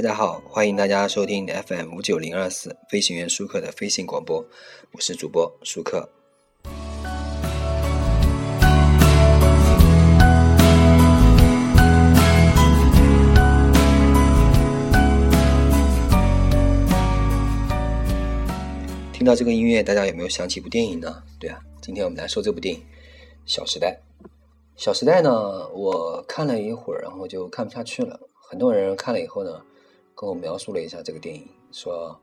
[0.00, 4.46] 大家好，欢迎大家收听 FM 五九零二四飞行员舒克的飞行广播，
[4.92, 6.08] 我是主播舒克。
[19.12, 21.20] 听到这个音乐，大家有没有想起一部电影呢？
[21.40, 22.80] 对啊，今天我们来说这部电影
[23.46, 23.98] 《小时代》。
[24.76, 28.20] 《小时代》呢，我看了一会儿，然后就看不下去了。
[28.48, 29.60] 很多人看了以后呢，
[30.20, 32.18] 跟我描述了一下这个电影，说，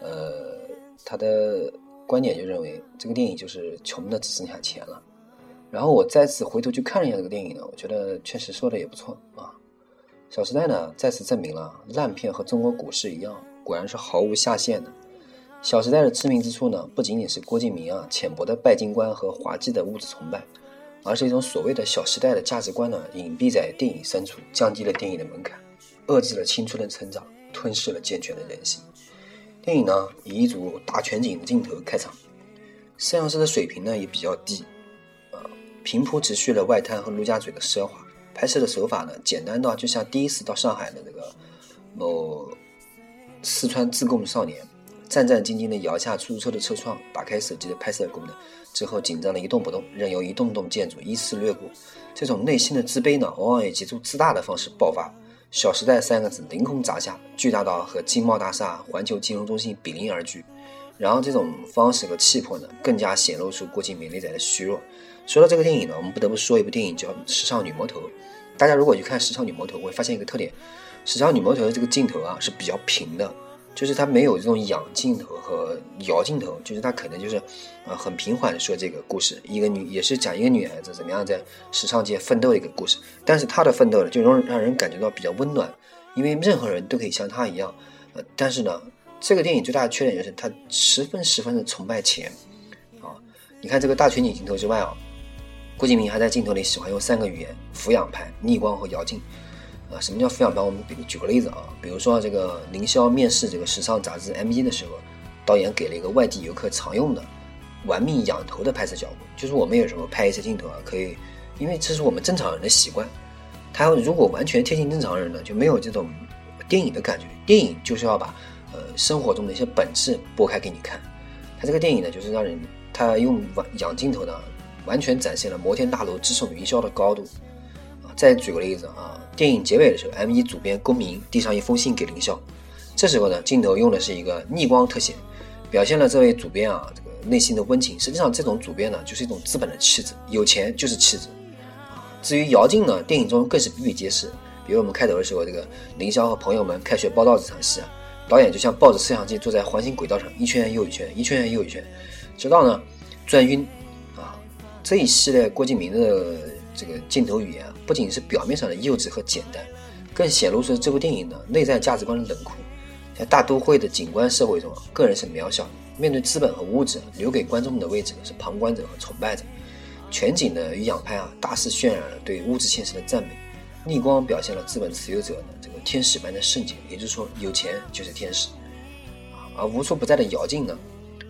[0.00, 0.56] 呃，
[1.04, 1.72] 他的
[2.06, 5.02] 观点就认为这个电影就是穷的只剩下钱了。
[5.68, 9.50] 然后我再次回头去看了一下这个电影呢，我觉得确实说的也不错啊。
[10.34, 14.90] 《小时代》呢，再次证明了烂片和中国股市一样，果然是毫无下限的。
[15.60, 20.40] 《小时代》的知名之处呢，不仅仅是郭敬明啊浅薄的拜金观和滑稽的物质崇拜，
[21.02, 25.58] 而是一种所谓的小时代的价值观呢，隐蔽在电影深处，降低了电影的门槛，
[26.06, 28.82] 遏制了青春的成长，吞噬了健全的人性。
[29.62, 32.12] 电影呢，以一组大全景的镜头开场，
[32.98, 34.62] 摄像师的水平呢也比较低，
[35.30, 35.40] 啊，
[35.82, 37.96] 平铺直叙了外滩和陆家嘴的奢华，
[38.34, 41.32] 拍摄的手法呢简单到就像第一次到上海的这个
[41.94, 42.46] 某
[43.42, 44.58] 四川自贡少年。
[45.06, 48.34] 战战兢兢地摇下出租车的车窗，打开手机的拍摄功能，
[48.72, 51.68] 之后紧张的一动不动，任由一栋栋建筑依次掠过。
[52.14, 55.08] 这种内心的自卑呢，往往以极度自大的方式爆发。
[55.54, 60.44] 《小时代》三个字凌空砸下，巨大到和金茂大厦、环球金融中心比邻而居。
[60.98, 64.80] 然后这种方式和气魄呢，更加显露出郭敬明内在的虚弱。
[65.28, 68.00] 说到这个电影呢，我们不得不说一部电影叫《时尚女魔头》。
[68.58, 70.50] 大家如果去看《时尚女魔头》，会发现一个特点：
[71.04, 73.32] 《时尚女魔头》的这个镜头啊是比较平的。
[73.74, 75.76] 就是它没有这种仰镜头和
[76.06, 77.42] 摇镜头，就是它可能就是，
[77.86, 81.40] 呃，很平缓的说这个故事，一个女也是讲一个女孩子怎么样在
[81.72, 85.72] 时尚界奋斗的一个故事，但是她的奋斗呢，就让让人感觉到比较温暖，
[86.14, 87.74] 因为任何人都可以像她一样，
[88.12, 88.80] 呃，但是呢，
[89.20, 92.30] 这个电影最大的缺点就是它十分十分的崇拜钱，
[93.00, 93.18] 啊，
[93.60, 94.94] 你看这个大全景镜头之外啊，
[95.76, 99.20] 郭敬明还在镜头里喜欢用三个语言：俯仰拍、逆光和摇镜。
[99.94, 100.60] 啊，什么叫俯仰拍？
[100.60, 104.98] 我们比举个例子啊，比如说这个凌霄面试这个时尚杂志 M 一的时候，
[105.46, 107.22] 导演给了一个外地游客常用的
[107.86, 111.16] 玩命仰头的拍摄角度，就是我们有时候拍一些镜头啊，可以，
[111.58, 113.06] 因为这是我们正常人的习惯。
[113.72, 116.08] 他如果完全贴近正常人呢，就没有这种
[116.68, 117.26] 电影的感觉。
[117.46, 118.34] 电影就是要把
[118.72, 121.00] 呃生活中的一些本质拨开给你看。
[121.60, 122.58] 他这个电影呢，就是让人
[122.92, 123.42] 他用
[123.78, 124.32] 仰镜头呢，
[124.86, 127.22] 完全展现了摩天大楼直冲云霄的高度。
[128.02, 129.20] 啊，再举个例子啊。
[129.36, 132.38] 电影结尾的时候，M 一主编公明递上一封信给凌霄。
[132.96, 135.14] 这时候呢，镜头用的是一个逆光特写，
[135.70, 137.98] 表现了这位主编啊这个内心的温情。
[137.98, 141.28] 实际上，这种主编呢，就是一种资本的气质，有钱就是气质。
[142.22, 144.30] 至于姚镜呢，电影中更是比比皆是。
[144.66, 145.66] 比如我们开头的时候，这个
[145.98, 147.88] 凌霄和朋友们开学报道这场戏啊，
[148.28, 151.84] 导演就像抱着摄像机坐在环形轨道上，一圈又一圈，一圈又一圈，
[152.38, 152.80] 直到呢
[153.26, 153.66] 转晕。
[154.16, 154.38] 啊，
[154.82, 156.36] 这一系列郭敬明的
[156.74, 157.64] 这个镜头语言。
[157.86, 159.64] 不仅是表面上的幼稚和简单，
[160.12, 162.54] 更显露出这部电影的内在价值观的冷酷。
[163.16, 169.44] 在大都会的景观社会中，个人是渺小的，面对资本和物质，留给观众的位置是旁观者和崇拜者。
[170.10, 173.30] 全景的与仰拍啊，大肆渲染了对物质现实的赞美；
[173.84, 178.48] 逆光表现了资本持有者的这个天使般的圣洁，也就是说，有钱就是天使。
[179.56, 180.76] 而无处不在的摇镜呢，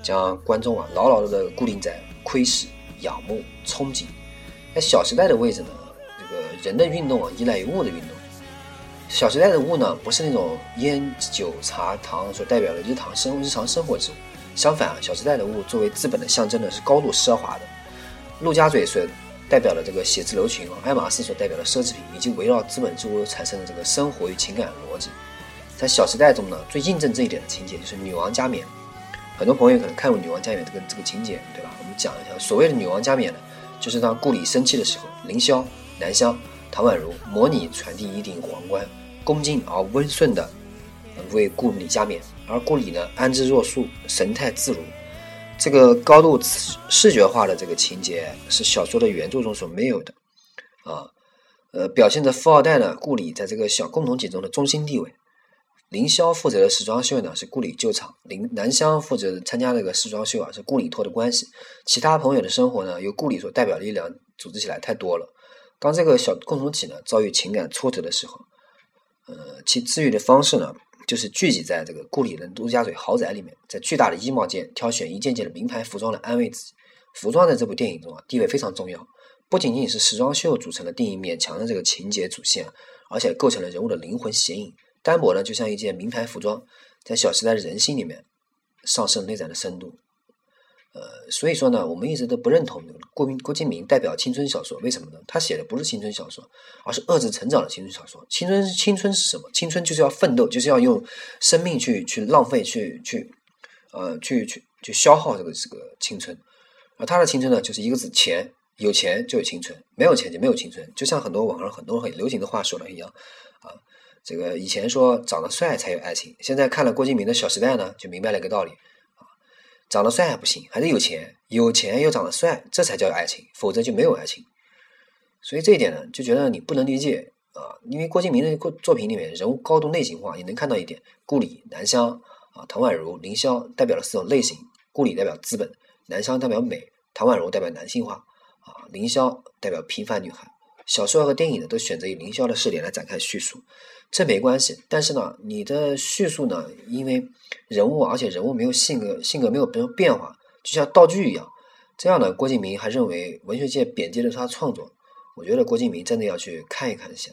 [0.02, 2.66] 将观众啊牢牢地固定在窥视、
[3.00, 4.04] 仰慕、憧憬。
[4.74, 5.68] 在《小时代》的位置呢？
[6.18, 8.08] 这个人的运动啊，依赖于物的运动。
[9.08, 14.14] 小时代的物呢，不是那种烟酒茶糖所代表的日常生日常生活之物。
[14.56, 17.60] 相反啊，小时代的物作为资本的象征呢，是高度奢华的。
[18.40, 19.00] 陆家嘴所
[19.48, 25.08] 代表的这个写字楼群啊，爱马仕所代表的奢侈品，以及围绕资本之物产生的这个生活与情感逻辑。
[25.76, 28.66] 在小时代中呢，最印证这一点的情节就是女王加冕。
[29.38, 31.70] 很多朋友可能看过女王加冕这个这个情节，对吧？
[31.78, 33.38] 我们讲一下，所谓的女王加冕呢，
[33.80, 35.64] 就是当顾里生气的时候，凌霄、
[35.98, 36.36] 南湘。
[36.76, 38.84] 唐宛如模拟传递一顶皇冠，
[39.22, 40.50] 恭敬而温顺的
[41.30, 44.78] 为顾里加冕，而顾里呢安之若素，神态自如。
[45.56, 46.36] 这个高度
[46.88, 50.12] 视觉化的这个情节是小说的原著中所没有的
[50.82, 51.06] 啊，
[51.70, 55.14] 呃，表现着富二代呢顾里在这个小共同体中的中心地位。
[55.94, 61.46] 凌霄负责的时装秀呢是顾里救场，林南湘负责参加这个时装秀啊是顾里托的关系，
[61.86, 65.32] 其他朋友的生活呢由顾里所代表的力量组织起来太多了。
[65.78, 68.40] 当这个小共同体呢遭遇情感挫折的时候，
[69.28, 70.74] 呃，其治愈的方式呢，
[71.06, 76.72] 就是聚集在这个顾里的陆家嘴豪宅里面，在巨大的衣帽间挑选一件件的名牌服装来安慰自己。
[77.14, 79.06] 服装在这部电影中啊地位非常重要，
[79.48, 82.66] 不仅仅是时装秀组成了电影勉强的这个情节主线，
[83.08, 84.74] 而且构成了人物的灵魂显影。
[85.04, 86.60] 单薄呢，就像一件名牌服装，
[87.04, 88.24] 在《小时代》的人心里面
[88.82, 89.94] 上升内在的深度。
[90.94, 95.18] 呃，所以说呢，我们一直都不认同郭明郭敬明代表青春小说，为什么呢？
[95.26, 96.48] 他写的不是青春小说，
[96.84, 98.24] 而是遏制成长的青春小说。
[98.30, 99.50] 青春青春是什么？
[99.52, 101.04] 青春就是要奋斗，就是要用
[101.40, 103.30] 生命去去浪费，去去
[103.92, 106.34] 呃去去去消耗这个这个青春。
[106.96, 108.50] 而他的青春呢，就是一个字：钱。
[108.78, 110.84] 有钱就有青春，没有钱就没有青春。
[110.96, 113.08] 就像很多网上很多很流行的话说的一样
[113.60, 113.70] 啊，
[114.24, 118.72] 这个以前说长得帅才有爱情，现在看了郭敬明的《小时代》呢，就明白了一个道理。
[119.90, 124.42] 长得帅还不行，还得有钱，有钱又长得帅，这才叫爱情，否则就没有爱情。
[125.42, 132.10] 所以这一点呢，就觉得你不能理解啊，因为郭敬明的作作品里面人物高度内型化，你能看到一点，顾里、南湘
[132.54, 134.56] 啊、唐宛如、凌霄代表了四种类型，
[134.90, 135.70] 顾里代表资本，
[136.06, 138.24] 南湘代表美，唐宛如代表男性化
[138.60, 140.50] 啊，凌霄代表平凡女孩。
[140.86, 143.62] 小说和电影呢，都选择以凌霄的视点来展开叙述。
[144.10, 147.26] 这没关系，但是呢，你的叙述呢，因为
[147.68, 151.48] 人物，而且人物没有性格，性格没有变变化，就像道具一样。
[151.96, 154.92] 这样呢，郭敬明还认为文学界贬低了他创作。
[155.36, 157.32] 我觉得郭敬明真的要去看一看一下，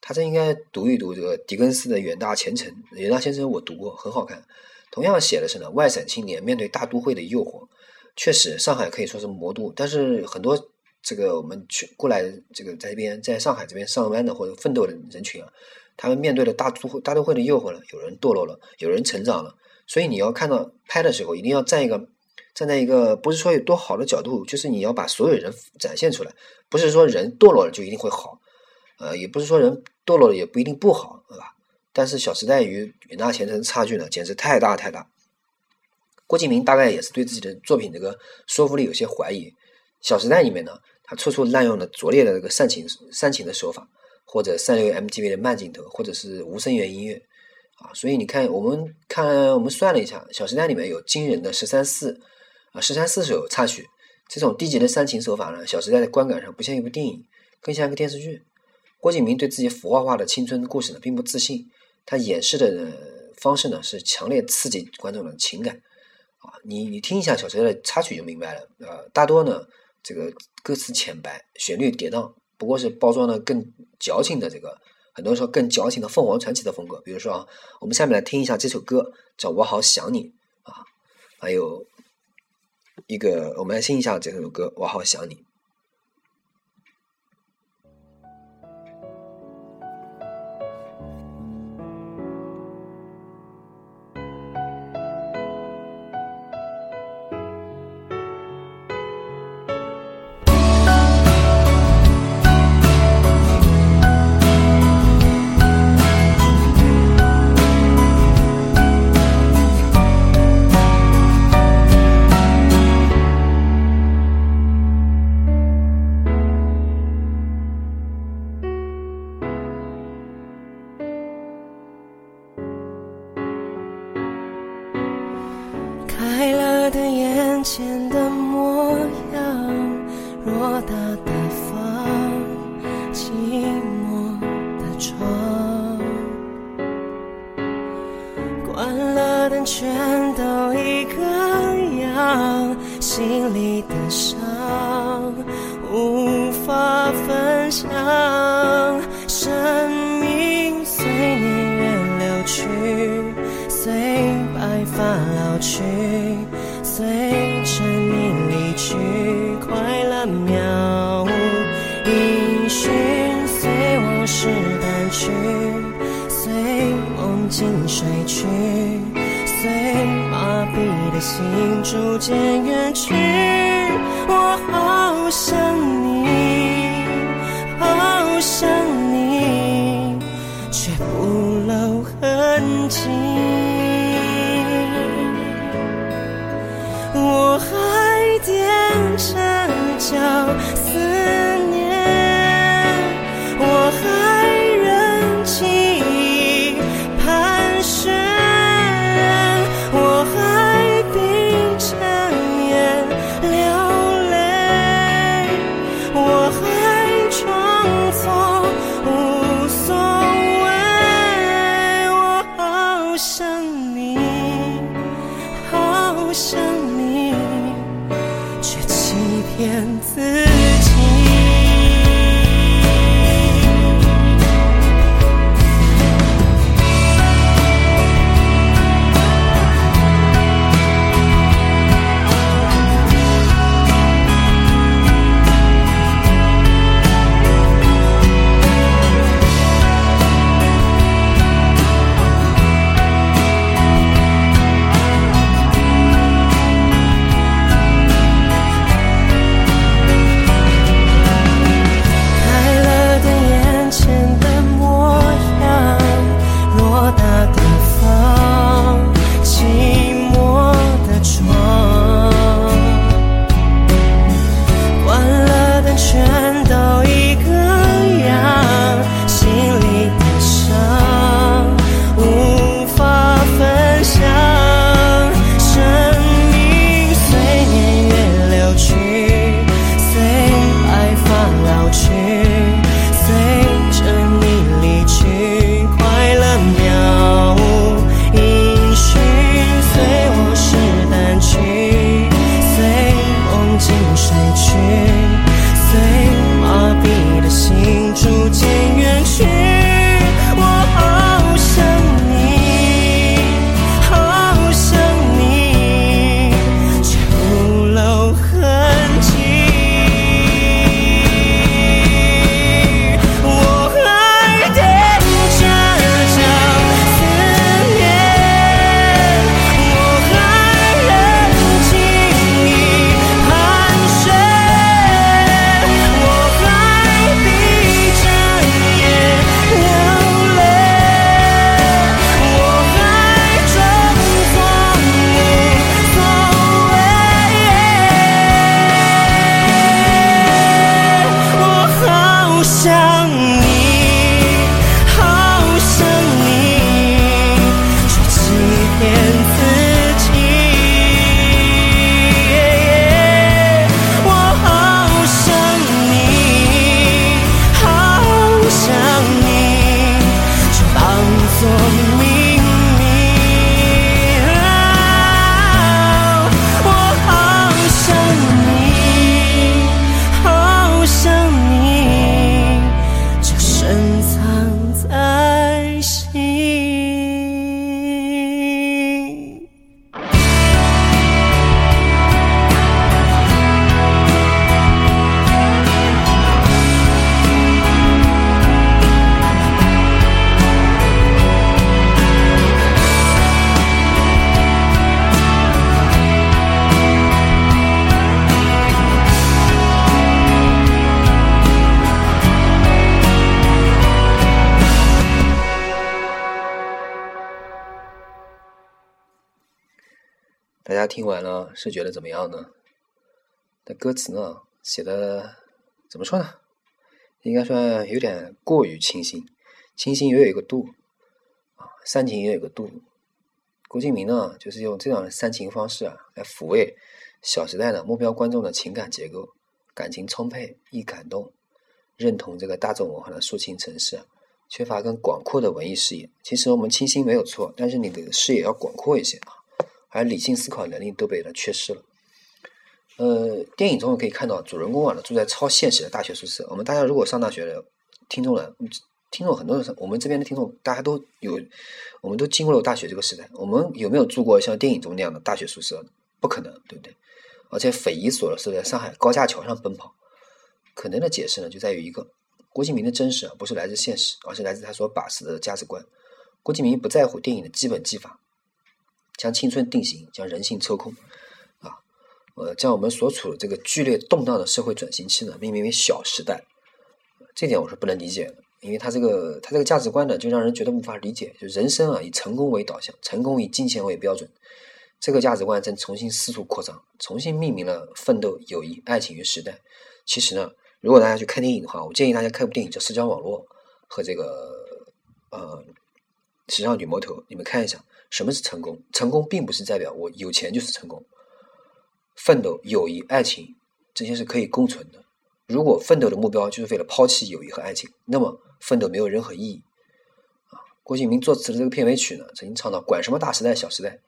[0.00, 2.68] 他真应该读一读这个狄更斯的《远大前程》。
[2.96, 4.44] 《远大前程》我读过，很好看。
[4.92, 7.66] 同样写的是呢，外省青年面对大都会的诱惑。
[8.14, 10.68] 确实，上海可以说是魔都，但是很多
[11.02, 12.22] 这个我们去过来
[12.52, 15.52] 这个在这边在上海这边上班的或者奋斗的人群啊。
[15.94, 19.54] 他们面对了大都会大都会的诱惑了，有人堕落了，有人成长了。
[19.86, 22.08] 所以你要看到拍的时候，一定要站一个
[22.54, 26.32] 站在一个不是说有多好的角度，就是你要把所有人展现出来。
[26.70, 28.40] 不是说人堕落了就一定会好，
[28.98, 31.54] 呃，也不是说人堕落了也不一定不好，对吧？
[31.92, 35.06] 但是《小时代》与《远大前程》差距呢，简直太大太大。
[36.26, 39.50] 郭敬明大概也是对自己的作品这个说服力有些怀疑，
[40.00, 40.78] 《小时代》里面呢，
[41.14, 43.88] 处处滥用了拙劣的这个煽情煽情的手法。
[44.24, 47.20] 或者三六 MTV 的慢镜头，或者是无声源音乐，
[47.76, 52.18] 啊，所以你看，我们看，我们算了一下，《小时代》里面有惊人的十三四
[52.72, 53.86] 啊，十三四首插曲，
[54.30, 57.22] 这种低级的煽情手法呢，《小时代》的观感上不像一部电影，
[57.60, 58.42] 更像一个电视剧。
[58.98, 61.66] 郭敬明对自己腐化化的青春故事呢，并不自信，
[62.06, 62.90] 他演示的
[63.36, 65.74] 方式呢，是强烈刺激观众的情感，
[66.38, 69.62] 啊，你你听一下《小时代》的插曲就明白了，呃，大多呢，
[70.02, 70.32] 这个
[70.62, 72.34] 歌词浅白，旋律跌宕。
[72.58, 74.78] 不过是包装的更矫情的这个，
[75.12, 77.00] 很多时候更矫情的凤凰传奇的风格。
[77.00, 77.46] 比如说啊，
[77.80, 80.24] 我们下面来听一下这首歌，叫《我好想你》
[80.62, 80.84] 啊，
[81.38, 81.84] 还有
[83.06, 85.34] 一个，我们来听一下这首歌《我好想你》。
[126.92, 128.98] 对眼前的模
[129.32, 129.40] 样，
[130.46, 130.92] 偌大
[131.24, 131.32] 的
[131.70, 132.06] 房，
[133.14, 133.30] 寂
[134.04, 134.38] 寞
[134.78, 135.18] 的窗，
[138.70, 139.88] 关了灯，全
[140.34, 140.42] 都
[140.74, 141.22] 一个
[142.02, 143.91] 样，心里的。
[165.22, 165.30] 去
[166.28, 166.52] 随
[167.16, 168.44] 梦境睡去，
[169.46, 169.70] 随
[170.32, 171.40] 麻痹的心
[171.84, 173.14] 逐渐远去。
[174.26, 175.54] 我好想
[176.02, 176.26] 你，
[177.78, 178.68] 好想
[179.12, 180.18] 你，
[180.72, 181.22] 却不
[181.68, 182.98] 露痕迹。
[187.14, 187.70] 我还
[188.40, 188.50] 踮
[189.16, 189.30] 着
[189.98, 190.10] 脚
[190.74, 191.41] 思。
[410.92, 412.66] 大家听完了是觉得怎么样呢？
[413.86, 415.56] 那歌词呢写的
[416.10, 416.56] 怎么说呢？
[417.44, 419.48] 应该算有点过于清新，
[419.96, 420.86] 清新也有一个度
[421.76, 422.90] 啊，煽情也有一个度。
[423.88, 426.94] 郭敬明呢，就是用这样的煽情方式啊，来抚慰
[427.40, 429.48] 《小时代》的目标观众的情感结构，
[429.94, 431.50] 感情充沛，易感动，
[432.18, 434.20] 认同这个大众文化的抒情城市，
[434.68, 436.28] 缺乏更广阔的文艺视野。
[436.42, 439.61] 其实我们清新没有错，但是你的视野要广阔一些啊。
[440.12, 442.02] 而理性思考能力都被他缺失了。
[443.16, 446.66] 呃，电影中可以看到，主人公啊住在超现实的大学宿舍。
[446.70, 447.84] 我们大家如果上大学的
[448.28, 448.72] 听众呢，
[449.30, 451.58] 听众很多人，我们这边的听众大家都有，
[452.20, 453.48] 我们都经过了大学这个时代。
[453.54, 456.04] 我们有没有住过像电影中那样的大学宿舍？
[456.40, 457.14] 不可能，对不对？
[457.70, 460.14] 而且匪夷所思的上海高架桥上奔跑，
[460.94, 462.26] 可能的解释呢，就在于一个
[462.70, 466.04] 郭敬明的真实啊，不是来自现实，而是来自他所把持的价值观。
[466.62, 468.40] 郭敬明不在乎电影的基本技法。
[469.42, 471.12] 将青春定型，将人性抽空，
[471.80, 471.98] 啊，
[472.54, 476.62] 呃，将我们所处的这个剧烈动荡的社会转型期呢，命名为小时代，
[477.52, 481.52] 这点我是不能理解的，因为他这个他这个价值观呢，就让人觉得无法理解。
[481.58, 484.48] 就人生啊，以成功为导向，成功以金钱为标准，
[485.18, 489.80] 这个价值观正重新四处扩张，重新命名了奋斗、友谊、爱情与时代。
[490.24, 490.70] 其实呢，
[491.00, 493.58] 如果大家去看电影的话，我建议大家看部电影叫《社交网络》
[494.06, 494.70] 和这个
[495.50, 495.84] 呃
[496.72, 497.98] 《时尚女魔头》，你们看一下。
[498.32, 498.98] 什么是成功？
[499.12, 501.22] 成功并不是代表我有钱就是成功。
[502.34, 503.76] 奋斗、友谊、爱情，
[504.14, 505.22] 这些是可以共存的。
[505.66, 509.82] 如果奋斗的目标就是为了抛弃友谊和爱情，那么奋斗没有任何意义。
[510.70, 514.18] 啊，郭敬明作词的这个片尾曲呢，曾经唱到“管什么大时代、小时代”，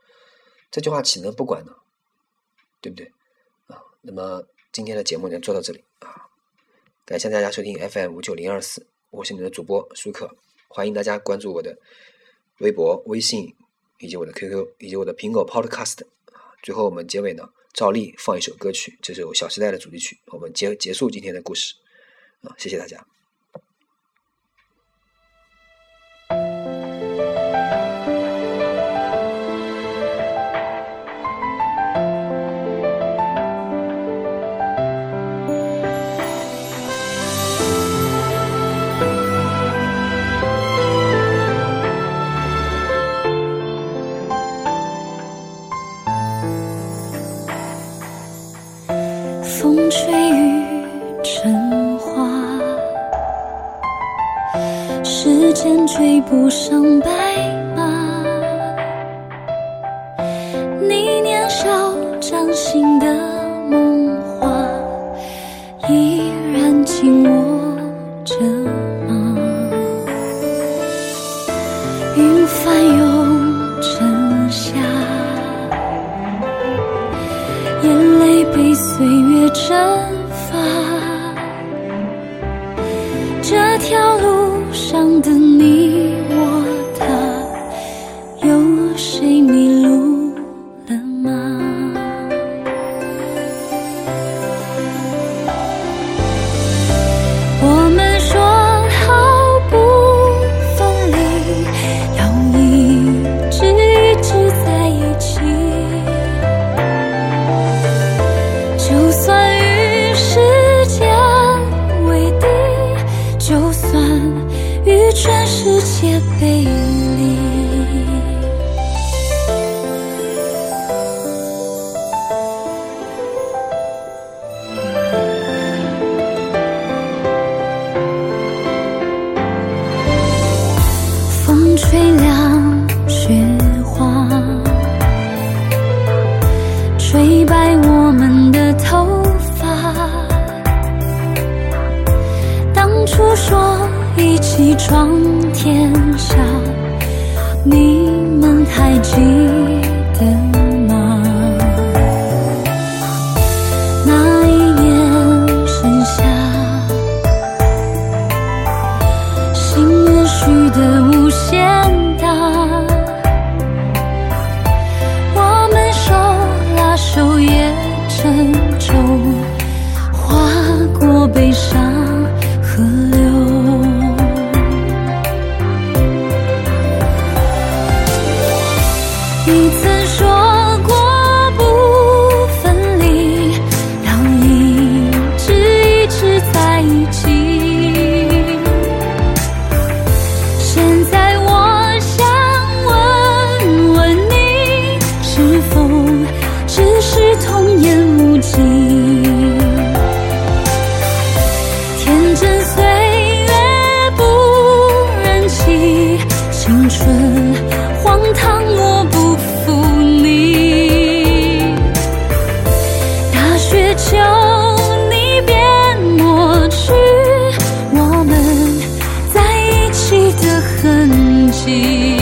[0.71, 1.73] 这句话岂能不管呢？
[2.83, 3.11] 对不对？
[3.69, 6.29] 啊，那么今天的节目就做到这里啊，
[7.07, 10.37] 感谢大家收听 FM 五九零二四，我是你的主播舒克，
[10.69, 11.79] 欢迎大家关注我的
[12.59, 13.57] 微博、微信。
[13.99, 21.75] 以及我的 QQ，以及我的苹果 Podcast 啊，最后我们结尾呢，照例放一首歌曲，这首《小时代》的主题曲，我们结结束今天的故事
[22.43, 23.07] 啊，谢谢大家。
[77.85, 79.69] 眼泪被岁月蒸
[80.49, 80.57] 发，
[83.43, 86.15] 这条路上的你
[116.01, 116.84] 全世
[149.13, 149.54] 们
[221.65, 222.14] 心。